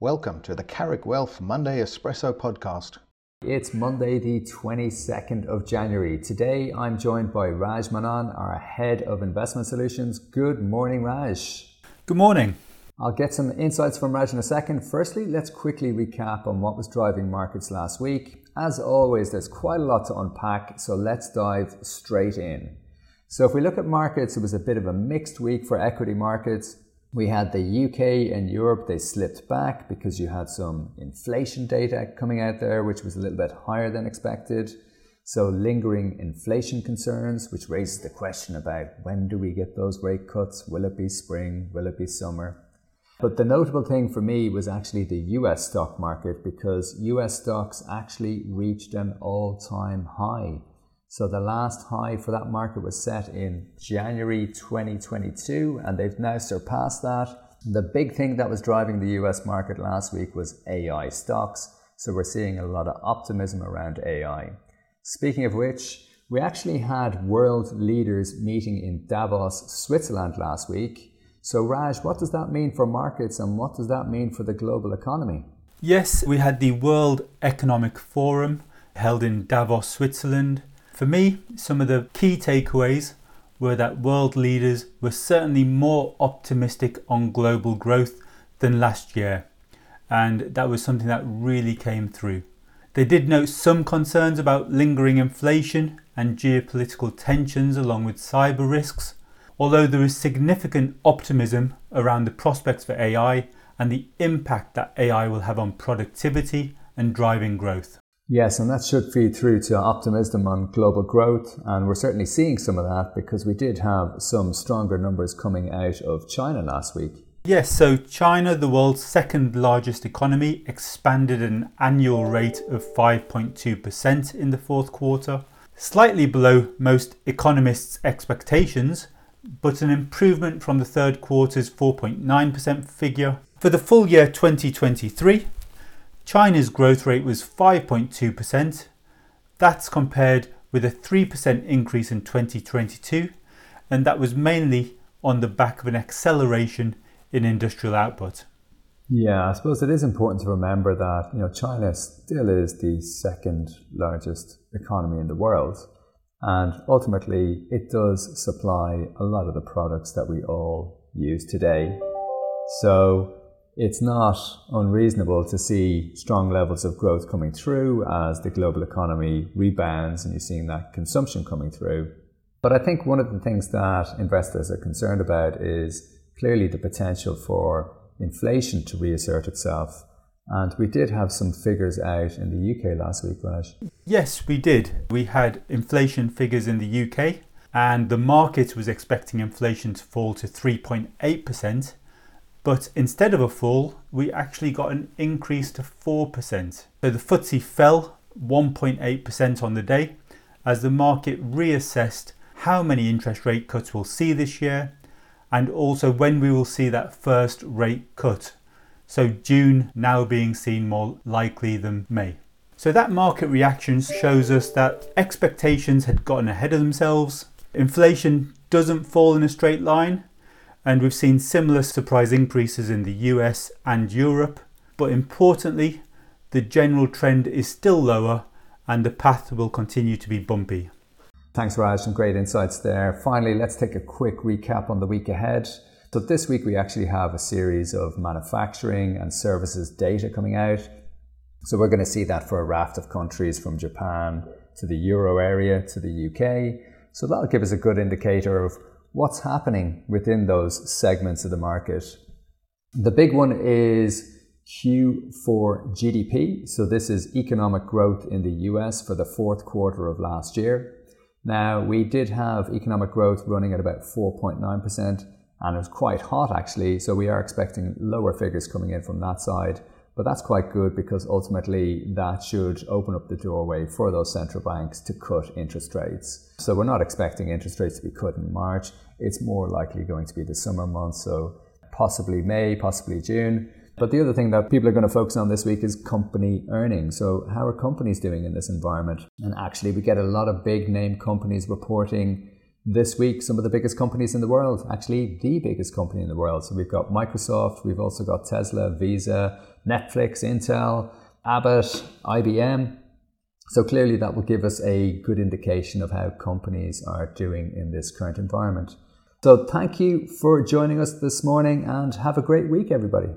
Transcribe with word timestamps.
Welcome 0.00 0.42
to 0.42 0.54
the 0.54 0.62
Carrick 0.62 1.06
Wealth 1.06 1.40
Monday 1.40 1.80
Espresso 1.80 2.32
podcast. 2.32 2.98
It's 3.44 3.74
Monday, 3.74 4.20
the 4.20 4.42
22nd 4.42 5.44
of 5.46 5.66
January. 5.66 6.18
Today 6.20 6.72
I'm 6.72 6.96
joined 6.96 7.32
by 7.32 7.48
Raj 7.48 7.90
Manon, 7.90 8.30
our 8.30 8.60
head 8.60 9.02
of 9.02 9.24
investment 9.24 9.66
solutions. 9.66 10.20
Good 10.20 10.62
morning, 10.62 11.02
Raj. 11.02 11.80
Good 12.06 12.16
morning. 12.16 12.54
I'll 13.00 13.10
get 13.10 13.34
some 13.34 13.50
insights 13.58 13.98
from 13.98 14.12
Raj 14.12 14.32
in 14.32 14.38
a 14.38 14.42
second. 14.44 14.84
Firstly, 14.84 15.26
let's 15.26 15.50
quickly 15.50 15.90
recap 15.90 16.46
on 16.46 16.60
what 16.60 16.76
was 16.76 16.86
driving 16.86 17.28
markets 17.28 17.72
last 17.72 18.00
week. 18.00 18.44
As 18.56 18.78
always, 18.78 19.32
there's 19.32 19.48
quite 19.48 19.80
a 19.80 19.84
lot 19.84 20.06
to 20.06 20.14
unpack, 20.14 20.78
so 20.78 20.94
let's 20.94 21.32
dive 21.32 21.74
straight 21.82 22.38
in. 22.38 22.76
So, 23.26 23.44
if 23.44 23.52
we 23.52 23.60
look 23.60 23.78
at 23.78 23.84
markets, 23.84 24.36
it 24.36 24.40
was 24.42 24.54
a 24.54 24.60
bit 24.60 24.76
of 24.76 24.86
a 24.86 24.92
mixed 24.92 25.40
week 25.40 25.66
for 25.66 25.76
equity 25.76 26.14
markets. 26.14 26.76
We 27.12 27.28
had 27.28 27.52
the 27.52 27.84
UK 27.86 28.36
and 28.36 28.50
Europe, 28.50 28.86
they 28.86 28.98
slipped 28.98 29.48
back 29.48 29.88
because 29.88 30.20
you 30.20 30.28
had 30.28 30.50
some 30.50 30.92
inflation 30.98 31.66
data 31.66 32.12
coming 32.18 32.40
out 32.40 32.60
there, 32.60 32.84
which 32.84 33.02
was 33.02 33.16
a 33.16 33.20
little 33.20 33.38
bit 33.38 33.52
higher 33.66 33.90
than 33.90 34.06
expected. 34.06 34.70
So, 35.24 35.48
lingering 35.48 36.18
inflation 36.18 36.82
concerns, 36.82 37.50
which 37.50 37.68
raises 37.68 38.00
the 38.00 38.10
question 38.10 38.56
about 38.56 38.88
when 39.02 39.28
do 39.28 39.38
we 39.38 39.52
get 39.52 39.74
those 39.74 40.02
rate 40.02 40.28
cuts? 40.28 40.66
Will 40.68 40.84
it 40.84 40.96
be 40.98 41.08
spring? 41.08 41.70
Will 41.72 41.86
it 41.86 41.98
be 41.98 42.06
summer? 42.06 42.64
But 43.20 43.36
the 43.36 43.44
notable 43.44 43.84
thing 43.84 44.08
for 44.10 44.20
me 44.20 44.48
was 44.48 44.68
actually 44.68 45.04
the 45.04 45.34
US 45.38 45.68
stock 45.68 45.98
market 45.98 46.44
because 46.44 46.96
US 47.00 47.42
stocks 47.42 47.82
actually 47.90 48.44
reached 48.48 48.94
an 48.94 49.16
all 49.20 49.58
time 49.58 50.08
high. 50.18 50.60
So 51.10 51.26
the 51.26 51.40
last 51.40 51.86
high 51.86 52.18
for 52.18 52.32
that 52.32 52.50
market 52.50 52.82
was 52.82 53.02
set 53.02 53.30
in 53.30 53.66
January 53.80 54.46
2022, 54.46 55.80
and 55.82 55.98
they've 55.98 56.18
now 56.18 56.36
surpassed 56.36 57.00
that. 57.00 57.28
The 57.64 57.90
big 57.94 58.14
thing 58.14 58.36
that 58.36 58.50
was 58.50 58.60
driving 58.60 59.00
the 59.00 59.12
US 59.22 59.46
market 59.46 59.78
last 59.78 60.12
week 60.12 60.36
was 60.36 60.62
AI 60.68 61.08
stocks. 61.08 61.74
So 61.96 62.12
we're 62.12 62.24
seeing 62.24 62.58
a 62.58 62.66
lot 62.66 62.88
of 62.88 63.00
optimism 63.02 63.62
around 63.62 64.00
AI. 64.04 64.50
Speaking 65.02 65.46
of 65.46 65.54
which, 65.54 66.04
we 66.28 66.40
actually 66.40 66.78
had 66.78 67.26
world 67.26 67.80
leaders 67.80 68.38
meeting 68.38 68.78
in 68.78 69.06
Davos, 69.06 69.72
Switzerland 69.72 70.34
last 70.36 70.68
week. 70.68 71.14
So, 71.40 71.62
Raj, 71.62 72.04
what 72.04 72.18
does 72.18 72.32
that 72.32 72.52
mean 72.52 72.70
for 72.70 72.84
markets 72.84 73.40
and 73.40 73.56
what 73.56 73.76
does 73.76 73.88
that 73.88 74.10
mean 74.10 74.30
for 74.34 74.42
the 74.42 74.52
global 74.52 74.92
economy? 74.92 75.46
Yes, 75.80 76.22
we 76.26 76.36
had 76.36 76.60
the 76.60 76.72
World 76.72 77.22
Economic 77.40 77.98
Forum 77.98 78.62
held 78.94 79.22
in 79.22 79.46
Davos, 79.46 79.88
Switzerland. 79.88 80.62
For 80.98 81.06
me, 81.06 81.38
some 81.54 81.80
of 81.80 81.86
the 81.86 82.08
key 82.12 82.36
takeaways 82.36 83.12
were 83.60 83.76
that 83.76 84.00
world 84.00 84.34
leaders 84.34 84.86
were 85.00 85.12
certainly 85.12 85.62
more 85.62 86.16
optimistic 86.18 86.98
on 87.08 87.30
global 87.30 87.76
growth 87.76 88.20
than 88.58 88.80
last 88.80 89.14
year, 89.14 89.46
and 90.10 90.40
that 90.56 90.68
was 90.68 90.82
something 90.82 91.06
that 91.06 91.22
really 91.24 91.76
came 91.76 92.08
through. 92.08 92.42
They 92.94 93.04
did 93.04 93.28
note 93.28 93.48
some 93.48 93.84
concerns 93.84 94.40
about 94.40 94.72
lingering 94.72 95.18
inflation 95.18 96.00
and 96.16 96.36
geopolitical 96.36 97.16
tensions 97.16 97.76
along 97.76 98.02
with 98.02 98.16
cyber 98.16 98.68
risks, 98.68 99.14
although 99.56 99.86
there 99.86 100.02
is 100.02 100.16
significant 100.16 100.96
optimism 101.04 101.76
around 101.92 102.24
the 102.24 102.32
prospects 102.32 102.84
for 102.84 103.00
AI 103.00 103.46
and 103.78 103.92
the 103.92 104.08
impact 104.18 104.74
that 104.74 104.94
AI 104.98 105.28
will 105.28 105.42
have 105.46 105.60
on 105.60 105.74
productivity 105.74 106.76
and 106.96 107.14
driving 107.14 107.56
growth. 107.56 108.00
Yes, 108.30 108.58
and 108.58 108.68
that 108.68 108.84
should 108.84 109.10
feed 109.10 109.34
through 109.34 109.62
to 109.62 109.78
optimism 109.78 110.46
on 110.46 110.70
global 110.70 111.02
growth. 111.02 111.58
And 111.64 111.86
we're 111.86 111.94
certainly 111.94 112.26
seeing 112.26 112.58
some 112.58 112.78
of 112.78 112.84
that 112.84 113.12
because 113.14 113.46
we 113.46 113.54
did 113.54 113.78
have 113.78 114.16
some 114.18 114.52
stronger 114.52 114.98
numbers 114.98 115.32
coming 115.32 115.70
out 115.70 116.02
of 116.02 116.28
China 116.28 116.60
last 116.60 116.94
week. 116.94 117.24
Yes, 117.44 117.70
so 117.70 117.96
China, 117.96 118.54
the 118.54 118.68
world's 118.68 119.02
second 119.02 119.56
largest 119.56 120.04
economy, 120.04 120.62
expanded 120.66 121.40
at 121.40 121.48
an 121.48 121.70
annual 121.78 122.26
rate 122.26 122.60
of 122.68 122.84
5.2% 122.94 124.34
in 124.34 124.50
the 124.50 124.58
fourth 124.58 124.92
quarter, 124.92 125.46
slightly 125.74 126.26
below 126.26 126.68
most 126.78 127.16
economists' 127.24 127.98
expectations, 128.04 129.06
but 129.62 129.80
an 129.80 129.88
improvement 129.88 130.62
from 130.62 130.76
the 130.76 130.84
third 130.84 131.22
quarter's 131.22 131.70
4.9% 131.70 132.90
figure. 132.90 133.38
For 133.58 133.70
the 133.70 133.78
full 133.78 134.06
year 134.06 134.26
2023, 134.26 135.46
China's 136.28 136.68
growth 136.68 137.06
rate 137.06 137.24
was 137.24 137.42
5.2%. 137.42 138.88
That's 139.56 139.88
compared 139.88 140.48
with 140.70 140.84
a 140.84 140.90
3% 140.90 141.64
increase 141.64 142.12
in 142.12 142.20
2022, 142.20 143.30
and 143.90 144.04
that 144.04 144.20
was 144.20 144.34
mainly 144.34 144.98
on 145.24 145.40
the 145.40 145.48
back 145.48 145.80
of 145.80 145.86
an 145.86 145.96
acceleration 145.96 146.96
in 147.32 147.46
industrial 147.46 147.94
output. 147.94 148.44
Yeah, 149.08 149.48
I 149.48 149.54
suppose 149.54 149.82
it 149.82 149.88
is 149.88 150.02
important 150.02 150.42
to 150.42 150.50
remember 150.50 150.94
that 150.94 151.30
you 151.32 151.40
know 151.40 151.50
China 151.50 151.94
still 151.94 152.50
is 152.50 152.78
the 152.78 153.00
second 153.00 153.70
largest 153.94 154.58
economy 154.74 155.22
in 155.22 155.28
the 155.28 155.34
world, 155.34 155.78
and 156.42 156.74
ultimately 156.90 157.64
it 157.70 157.90
does 157.90 158.44
supply 158.44 159.06
a 159.18 159.24
lot 159.24 159.48
of 159.48 159.54
the 159.54 159.62
products 159.62 160.12
that 160.12 160.26
we 160.28 160.42
all 160.42 161.08
use 161.14 161.46
today. 161.46 161.98
So 162.82 163.37
it's 163.80 164.02
not 164.02 164.36
unreasonable 164.70 165.48
to 165.48 165.56
see 165.56 166.10
strong 166.16 166.50
levels 166.50 166.84
of 166.84 166.98
growth 166.98 167.30
coming 167.30 167.52
through 167.52 168.04
as 168.10 168.40
the 168.40 168.50
global 168.50 168.82
economy 168.82 169.46
rebounds 169.54 170.24
and 170.24 170.34
you're 170.34 170.40
seeing 170.40 170.66
that 170.66 170.92
consumption 170.92 171.44
coming 171.44 171.70
through. 171.70 172.12
But 172.60 172.72
I 172.72 172.78
think 172.78 173.06
one 173.06 173.20
of 173.20 173.32
the 173.32 173.38
things 173.38 173.70
that 173.70 174.16
investors 174.18 174.68
are 174.72 174.76
concerned 174.78 175.20
about 175.20 175.62
is 175.62 176.12
clearly 176.40 176.66
the 176.66 176.76
potential 176.76 177.36
for 177.36 177.96
inflation 178.18 178.84
to 178.86 178.96
reassert 178.96 179.46
itself. 179.46 180.02
And 180.48 180.74
we 180.76 180.88
did 180.88 181.10
have 181.10 181.30
some 181.30 181.52
figures 181.52 182.00
out 182.00 182.36
in 182.36 182.50
the 182.50 182.72
UK 182.74 182.98
last 182.98 183.22
week, 183.22 183.38
Raj. 183.44 183.76
Yes, 184.04 184.44
we 184.48 184.58
did. 184.58 185.06
We 185.10 185.26
had 185.26 185.62
inflation 185.68 186.30
figures 186.30 186.66
in 186.66 186.78
the 186.78 187.02
UK, 187.04 187.42
and 187.72 188.08
the 188.08 188.18
market 188.18 188.74
was 188.74 188.88
expecting 188.88 189.38
inflation 189.38 189.94
to 189.94 190.02
fall 190.02 190.34
to 190.34 190.48
3.8%. 190.48 191.94
But 192.62 192.90
instead 192.94 193.34
of 193.34 193.40
a 193.40 193.48
fall, 193.48 194.00
we 194.10 194.32
actually 194.32 194.72
got 194.72 194.92
an 194.92 195.08
increase 195.16 195.70
to 195.72 195.82
4%. 195.82 196.86
So 197.00 197.10
the 197.10 197.18
FTSE 197.18 197.62
fell 197.62 198.18
1.8% 198.40 199.62
on 199.62 199.74
the 199.74 199.82
day 199.82 200.16
as 200.64 200.82
the 200.82 200.90
market 200.90 201.42
reassessed 201.50 202.32
how 202.62 202.82
many 202.82 203.08
interest 203.08 203.46
rate 203.46 203.68
cuts 203.68 203.94
we'll 203.94 204.04
see 204.04 204.32
this 204.32 204.60
year 204.60 204.92
and 205.50 205.70
also 205.70 206.10
when 206.10 206.40
we 206.40 206.50
will 206.50 206.64
see 206.64 206.88
that 206.88 207.14
first 207.14 207.62
rate 207.64 208.14
cut. 208.16 208.54
So 209.06 209.28
June 209.28 209.90
now 209.94 210.24
being 210.24 210.54
seen 210.54 210.88
more 210.88 211.18
likely 211.24 211.76
than 211.76 212.06
May. 212.10 212.36
So 212.76 212.92
that 212.92 213.10
market 213.10 213.48
reaction 213.48 214.00
shows 214.00 214.50
us 214.50 214.70
that 214.70 215.08
expectations 215.16 216.04
had 216.04 216.24
gotten 216.24 216.48
ahead 216.48 216.72
of 216.72 216.80
themselves. 216.80 217.46
Inflation 217.72 218.54
doesn't 218.70 219.04
fall 219.04 219.34
in 219.34 219.42
a 219.42 219.48
straight 219.48 219.82
line, 219.82 220.24
and 220.88 221.02
we've 221.02 221.12
seen 221.12 221.38
similar 221.38 221.82
surprise 221.82 222.32
increases 222.32 222.88
in 222.88 223.02
the 223.02 223.12
US 223.12 223.70
and 223.84 224.10
Europe. 224.10 224.58
But 224.96 225.12
importantly, 225.12 226.00
the 226.52 226.62
general 226.62 227.06
trend 227.06 227.46
is 227.46 227.68
still 227.68 228.02
lower 228.02 228.46
and 228.86 229.04
the 229.04 229.10
path 229.10 229.52
will 229.52 229.68
continue 229.68 230.16
to 230.16 230.28
be 230.30 230.38
bumpy. 230.38 230.88
Thanks, 231.52 231.76
Raj. 231.76 232.00
Some 232.00 232.14
great 232.14 232.36
insights 232.36 232.78
there. 232.78 233.20
Finally, 233.22 233.56
let's 233.56 233.76
take 233.76 233.96
a 233.96 234.00
quick 234.00 234.38
recap 234.38 234.88
on 234.88 234.98
the 234.98 235.06
week 235.06 235.28
ahead. 235.28 235.68
So, 236.14 236.20
this 236.20 236.48
week 236.48 236.64
we 236.64 236.74
actually 236.74 237.04
have 237.04 237.34
a 237.34 237.38
series 237.38 237.92
of 237.92 238.16
manufacturing 238.16 239.18
and 239.18 239.30
services 239.30 239.90
data 239.90 240.30
coming 240.30 240.54
out. 240.54 240.88
So, 241.64 241.76
we're 241.76 241.88
going 241.88 241.98
to 241.98 242.06
see 242.06 242.24
that 242.24 242.48
for 242.48 242.60
a 242.60 242.64
raft 242.64 242.96
of 242.96 243.10
countries 243.10 243.58
from 243.58 243.76
Japan 243.76 244.42
to 244.78 244.86
the 244.86 244.96
Euro 244.96 245.36
area 245.36 245.82
to 245.82 246.00
the 246.00 246.28
UK. 246.28 246.80
So, 247.12 247.26
that'll 247.26 247.46
give 247.46 247.60
us 247.60 247.72
a 247.72 247.76
good 247.76 247.98
indicator 247.98 248.64
of 248.64 248.72
what's 249.18 249.42
happening 249.42 250.04
within 250.06 250.46
those 250.46 250.74
segments 250.88 251.44
of 251.44 251.50
the 251.50 251.56
market. 251.56 252.04
The 252.94 253.10
big 253.10 253.34
one 253.34 253.50
is 253.60 254.12
Q4 254.68 255.96
GDP. 255.98 256.68
So 256.68 256.86
this 256.86 257.10
is 257.10 257.34
economic 257.34 257.84
growth 257.84 258.28
in 258.30 258.42
the 258.42 258.56
US 258.70 259.04
for 259.04 259.16
the 259.16 259.24
fourth 259.24 259.64
quarter 259.64 260.06
of 260.06 260.20
last 260.20 260.56
year. 260.56 260.94
Now, 261.44 261.80
we 261.80 262.04
did 262.04 262.28
have 262.28 262.72
economic 262.72 263.10
growth 263.10 263.42
running 263.48 263.72
at 263.72 263.80
about 263.80 264.02
4.9%, 264.02 265.24
and 265.60 265.74
it 265.74 265.78
was 265.78 265.88
quite 265.88 266.20
hot 266.20 266.56
actually. 266.56 267.00
So 267.00 267.16
we 267.16 267.28
are 267.28 267.40
expecting 267.40 267.96
lower 267.98 268.32
figures 268.32 268.68
coming 268.68 268.90
in 268.90 269.02
from 269.02 269.18
that 269.18 269.40
side. 269.40 269.80
But 270.14 270.26
that's 270.26 270.42
quite 270.42 270.72
good 270.72 270.94
because 270.94 271.26
ultimately 271.26 272.04
that 272.14 272.42
should 272.42 272.84
open 272.88 273.14
up 273.14 273.28
the 273.28 273.36
doorway 273.36 273.86
for 273.86 274.10
those 274.12 274.32
central 274.32 274.62
banks 274.62 275.00
to 275.02 275.12
cut 275.12 275.56
interest 275.56 275.94
rates. 275.94 276.54
So 276.58 276.74
we're 276.74 276.84
not 276.84 277.00
expecting 277.00 277.48
interest 277.48 277.78
rates 277.80 277.98
to 277.98 278.08
be 278.08 278.14
cut 278.14 278.36
in 278.36 278.52
March. 278.52 278.90
It's 279.18 279.42
more 279.42 279.68
likely 279.68 280.04
going 280.04 280.26
to 280.26 280.34
be 280.34 280.44
the 280.44 280.54
summer 280.54 280.86
months, 280.86 281.24
so 281.24 281.60
possibly 281.92 282.42
May, 282.42 282.76
possibly 282.76 283.20
June. 283.20 283.72
But 283.96 284.12
the 284.12 284.20
other 284.20 284.32
thing 284.32 284.52
that 284.52 284.70
people 284.70 284.88
are 284.88 284.92
going 284.92 285.06
to 285.06 285.12
focus 285.12 285.36
on 285.36 285.48
this 285.48 285.64
week 285.64 285.82
is 285.82 285.96
company 285.96 286.64
earnings. 286.70 287.18
So, 287.18 287.48
how 287.52 287.66
are 287.66 287.72
companies 287.72 288.20
doing 288.20 288.44
in 288.44 288.54
this 288.54 288.68
environment? 288.68 289.22
And 289.40 289.54
actually, 289.58 289.90
we 289.90 290.02
get 290.02 290.18
a 290.18 290.22
lot 290.22 290.46
of 290.46 290.64
big 290.64 290.88
name 290.88 291.18
companies 291.18 291.68
reporting 291.68 292.48
this 292.90 293.18
week 293.18 293.42
some 293.42 293.58
of 293.58 293.64
the 293.64 293.70
biggest 293.70 293.98
companies 293.98 294.34
in 294.34 294.40
the 294.40 294.48
world, 294.48 294.86
actually 294.90 295.38
the 295.42 295.58
biggest 295.58 295.94
company 295.94 296.22
in 296.22 296.28
the 296.28 296.36
world. 296.36 296.64
So 296.64 296.74
we've 296.74 296.90
got 296.90 297.10
Microsoft, 297.10 297.84
we've 297.84 298.00
also 298.00 298.24
got 298.24 298.46
Tesla, 298.46 298.96
Visa, 298.98 299.62
Netflix, 299.86 300.42
Intel, 300.42 301.10
Abbott, 301.44 302.02
IBM. 302.24 302.96
So 303.70 303.84
clearly 303.84 304.16
that 304.16 304.34
will 304.34 304.42
give 304.42 304.64
us 304.64 304.82
a 304.82 305.20
good 305.20 305.38
indication 305.38 306.00
of 306.00 306.10
how 306.10 306.30
companies 306.30 307.04
are 307.06 307.26
doing 307.26 307.74
in 307.76 307.90
this 307.90 308.10
current 308.10 308.38
environment. 308.38 308.96
So 309.40 309.64
thank 309.66 310.00
you 310.00 310.26
for 310.26 310.64
joining 310.64 311.00
us 311.00 311.20
this 311.20 311.44
morning 311.44 311.84
and 311.84 312.12
have 312.16 312.36
a 312.38 312.42
great 312.42 312.68
week, 312.68 312.90
everybody. 312.90 313.28